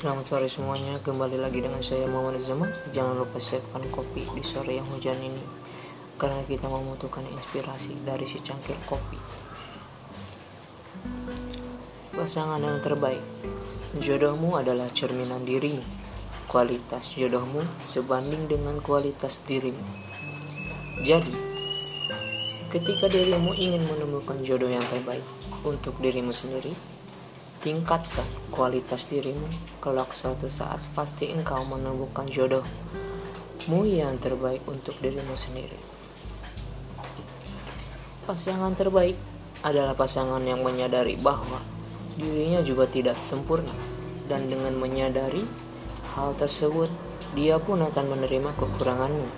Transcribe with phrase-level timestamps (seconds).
[0.00, 2.72] Selamat sore semuanya, kembali lagi dengan saya Muhammad Zaman.
[2.96, 5.44] Jangan lupa siapkan kopi di sore yang hujan ini,
[6.16, 9.20] karena kita membutuhkan inspirasi dari si cangkir kopi.
[12.16, 13.20] Pasangan yang terbaik,
[14.00, 15.84] jodohmu adalah cerminan dirimu.
[16.48, 19.84] Kualitas jodohmu sebanding dengan kualitas dirimu.
[21.04, 21.36] Jadi,
[22.72, 25.28] ketika dirimu ingin menemukan jodoh yang terbaik
[25.60, 26.72] untuk dirimu sendiri,
[27.60, 29.44] Tingkatkan kualitas dirimu,
[29.84, 35.76] kelak suatu saat pasti engkau menemukan jodohmu yang terbaik untuk dirimu sendiri.
[38.24, 39.12] Pasangan terbaik
[39.60, 41.60] adalah pasangan yang menyadari bahwa
[42.16, 43.76] dirinya juga tidak sempurna
[44.24, 45.44] dan dengan menyadari
[46.16, 46.88] hal tersebut
[47.36, 49.28] dia pun akan menerima kekuranganmu.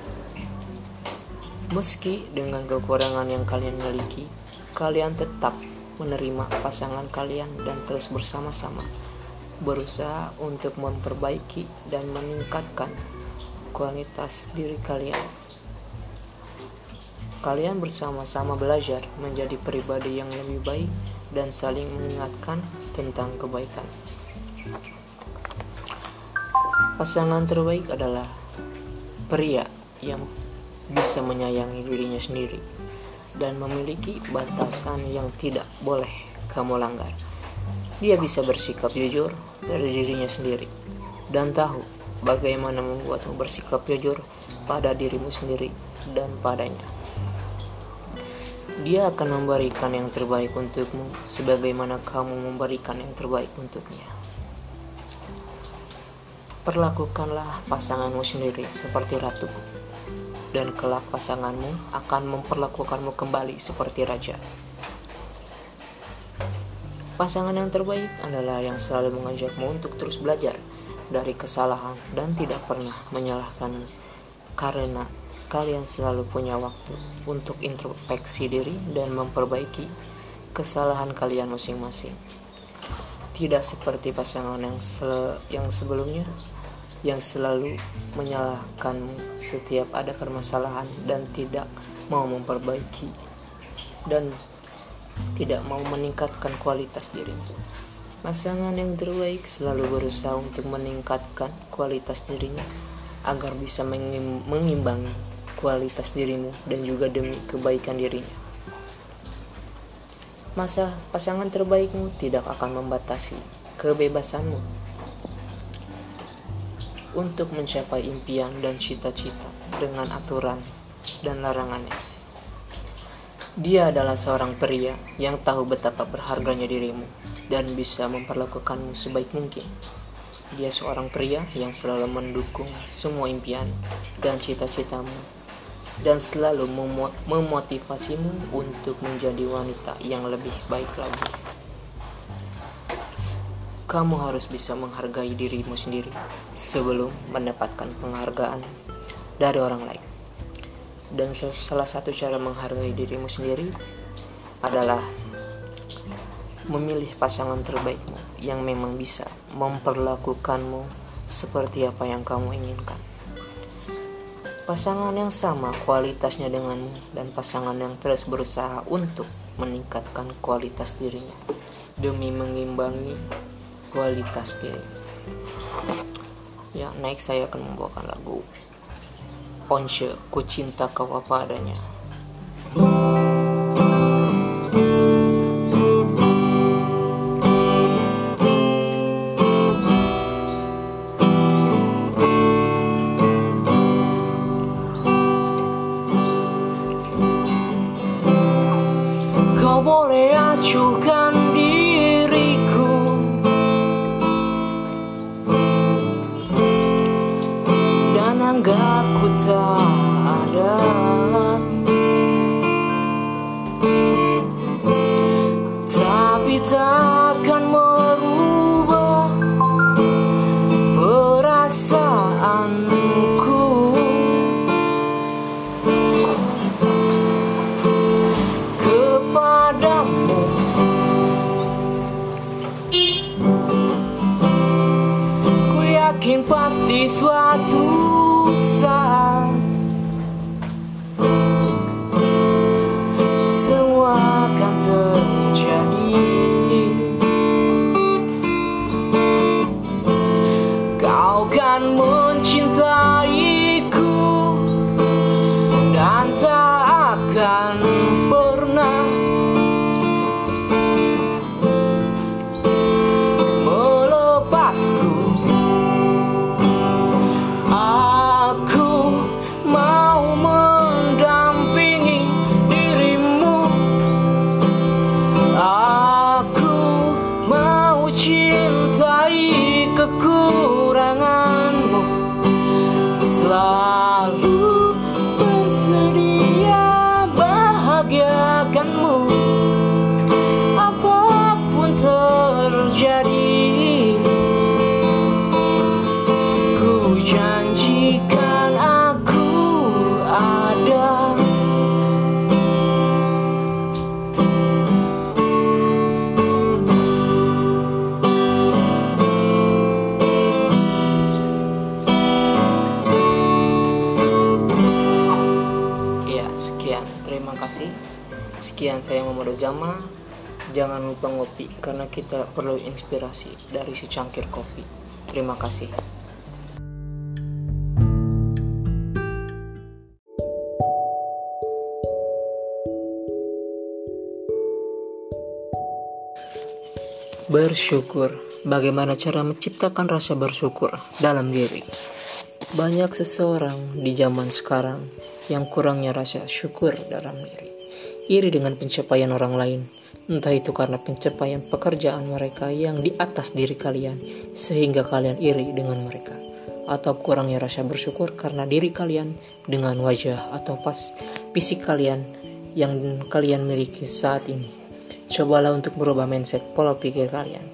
[1.75, 4.31] Meski dengan kekurangan yang kalian miliki,
[4.79, 5.59] kalian tetap
[6.03, 8.83] menerima pasangan kalian dan terus bersama-sama
[9.63, 12.91] berusaha untuk memperbaiki dan meningkatkan
[13.71, 15.23] kualitas diri kalian.
[17.43, 20.91] Kalian bersama-sama belajar menjadi pribadi yang lebih baik
[21.35, 22.59] dan saling mengingatkan
[22.95, 23.87] tentang kebaikan.
[26.99, 28.27] Pasangan terbaik adalah
[29.27, 29.67] pria
[30.03, 30.23] yang
[30.91, 32.82] bisa menyayangi dirinya sendiri
[33.41, 36.11] dan memiliki batasan yang tidak boleh
[36.53, 37.09] kamu langgar.
[38.03, 39.31] Dia bisa bersikap jujur
[39.63, 40.67] dari dirinya sendiri
[41.31, 41.81] dan tahu
[42.27, 44.21] bagaimana membuatmu bersikap jujur
[44.67, 45.73] pada dirimu sendiri
[46.13, 46.87] dan padanya.
[48.83, 54.07] Dia akan memberikan yang terbaik untukmu sebagaimana kamu memberikan yang terbaik untuknya.
[56.67, 59.47] Perlakukanlah pasanganmu sendiri seperti ratu
[60.53, 64.37] dan kelak pasanganmu akan memperlakukanmu kembali seperti raja.
[67.17, 70.57] Pasangan yang terbaik adalah yang selalu mengajakmu untuk terus belajar
[71.13, 73.85] dari kesalahan dan tidak pernah menyalahkanmu
[74.57, 75.05] karena
[75.53, 76.97] kalian selalu punya waktu
[77.29, 79.85] untuk introspeksi diri dan memperbaiki
[80.57, 82.17] kesalahan kalian masing-masing.
[83.37, 86.25] Tidak seperti pasangan yang, se yang sebelumnya
[87.03, 87.79] yang selalu
[88.15, 91.67] menyalahkanmu setiap ada permasalahan dan tidak
[92.07, 93.11] mau memperbaiki
[94.07, 94.31] dan
[95.35, 97.55] tidak mau meningkatkan kualitas dirimu.
[98.23, 102.63] Pasangan yang terbaik selalu berusaha untuk meningkatkan kualitas dirinya
[103.27, 105.11] agar bisa mengimbangi
[105.59, 108.39] kualitas dirimu dan juga demi kebaikan dirinya.
[110.55, 113.35] Masa pasangan terbaikmu tidak akan membatasi
[113.81, 114.82] kebebasanmu
[117.13, 120.61] untuk mencapai impian dan cita-cita dengan aturan
[121.21, 121.93] dan larangannya.
[123.53, 127.05] Dia adalah seorang pria yang tahu betapa berharganya dirimu
[127.53, 129.69] dan bisa memperlakukanmu sebaik mungkin.
[130.57, 133.69] Dia seorang pria yang selalu mendukung semua impian
[134.25, 135.13] dan cita-citamu
[136.01, 136.65] dan selalu
[137.29, 141.29] memotivasimu untuk menjadi wanita yang lebih baik lagi.
[143.93, 146.09] Kamu harus bisa menghargai dirimu sendiri
[146.57, 148.65] sebelum mendapatkan penghargaan
[149.37, 150.05] dari orang lain.
[151.13, 153.69] Dan salah satu cara menghargai dirimu sendiri
[154.65, 155.05] adalah
[156.73, 159.29] memilih pasangan terbaikmu yang memang bisa
[159.61, 160.89] memperlakukanmu
[161.29, 162.97] seperti apa yang kamu inginkan.
[164.65, 169.29] Pasangan yang sama kualitasnya denganmu dan pasangan yang terus berusaha untuk
[169.61, 171.37] meningkatkan kualitas dirinya
[172.01, 173.52] demi mengimbangi
[173.93, 174.81] kualitas diri
[176.73, 178.41] ya next saya akan membawakan lagu
[179.71, 181.77] Once ku cinta kau apa adanya
[209.43, 209.83] tak
[210.23, 210.79] ada
[215.91, 219.35] Tapi takkan merubah
[220.95, 221.91] perasaanku.
[228.79, 230.43] Kepadamu.
[235.73, 238.22] Ku yakin pasti suatu
[319.73, 319.97] Zama.
[320.77, 324.85] Jangan lupa ngopi karena kita perlu inspirasi dari secangkir kopi.
[325.25, 325.89] Terima kasih.
[337.49, 338.37] Bersyukur.
[338.69, 341.81] Bagaimana cara menciptakan rasa bersyukur dalam diri?
[342.77, 345.01] Banyak seseorang di zaman sekarang
[345.49, 347.62] yang kurangnya rasa syukur dalam diri.
[348.33, 349.81] Iri dengan pencapaian orang lain,
[350.25, 354.17] entah itu karena pencapaian pekerjaan mereka yang di atas diri kalian,
[354.57, 356.33] sehingga kalian iri dengan mereka,
[356.89, 359.37] atau kurangnya rasa bersyukur karena diri kalian
[359.69, 360.97] dengan wajah atau pas
[361.53, 362.25] fisik kalian
[362.73, 364.73] yang kalian miliki saat ini.
[365.29, 367.65] Cobalah untuk merubah mindset pola pikir kalian.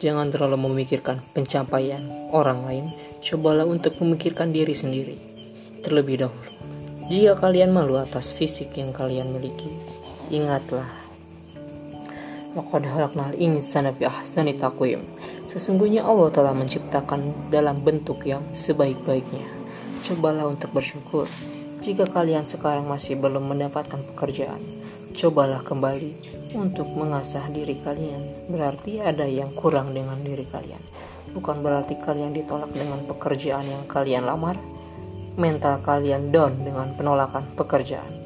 [0.00, 2.00] Jangan terlalu memikirkan pencapaian
[2.32, 2.88] orang lain.
[3.20, 5.16] Cobalah untuk memikirkan diri sendiri
[5.84, 6.50] terlebih dahulu.
[7.12, 9.85] Jika kalian malu atas fisik yang kalian miliki,
[10.32, 10.88] ingatlah.
[12.56, 15.04] Laqad halaqnal insana fi ahsani taqwim.
[15.52, 19.44] Sesungguhnya Allah telah menciptakan dalam bentuk yang sebaik-baiknya.
[20.04, 21.28] Cobalah untuk bersyukur.
[21.84, 24.58] Jika kalian sekarang masih belum mendapatkan pekerjaan,
[25.12, 26.12] cobalah kembali
[26.56, 28.48] untuk mengasah diri kalian.
[28.48, 30.80] Berarti ada yang kurang dengan diri kalian.
[31.36, 34.56] Bukan berarti kalian ditolak dengan pekerjaan yang kalian lamar.
[35.36, 38.25] Mental kalian down dengan penolakan pekerjaan.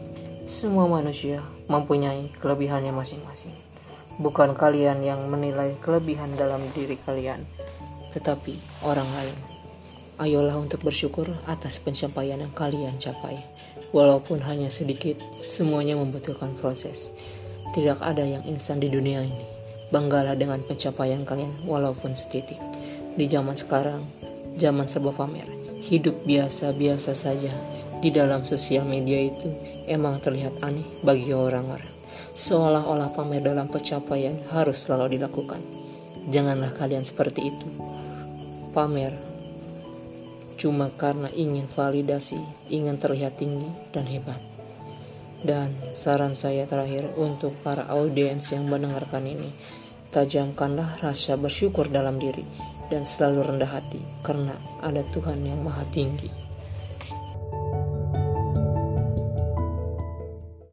[0.51, 1.39] Semua manusia
[1.71, 3.55] mempunyai kelebihannya masing-masing.
[4.19, 7.39] Bukan kalian yang menilai kelebihan dalam diri kalian,
[8.11, 9.37] tetapi orang lain.
[10.19, 13.39] Ayolah untuk bersyukur atas pencapaian yang kalian capai.
[13.95, 17.15] Walaupun hanya sedikit, semuanya membutuhkan proses.
[17.71, 19.47] Tidak ada yang instan di dunia ini.
[19.95, 22.59] Banggalah dengan pencapaian kalian walaupun setitik.
[23.15, 24.03] Di zaman sekarang,
[24.59, 25.47] zaman serba pamer,
[25.87, 27.55] hidup biasa-biasa saja
[28.03, 31.91] di dalam sosial media itu emang terlihat aneh bagi orang-orang.
[32.39, 35.59] Seolah-olah pamer dalam pencapaian harus selalu dilakukan.
[36.31, 37.69] Janganlah kalian seperti itu.
[38.71, 39.11] Pamer
[40.61, 42.39] cuma karena ingin validasi,
[42.71, 44.39] ingin terlihat tinggi dan hebat.
[45.41, 49.49] Dan saran saya terakhir untuk para audiens yang mendengarkan ini,
[50.13, 52.45] tajamkanlah rasa bersyukur dalam diri
[52.93, 54.53] dan selalu rendah hati karena
[54.85, 56.50] ada Tuhan yang maha tinggi.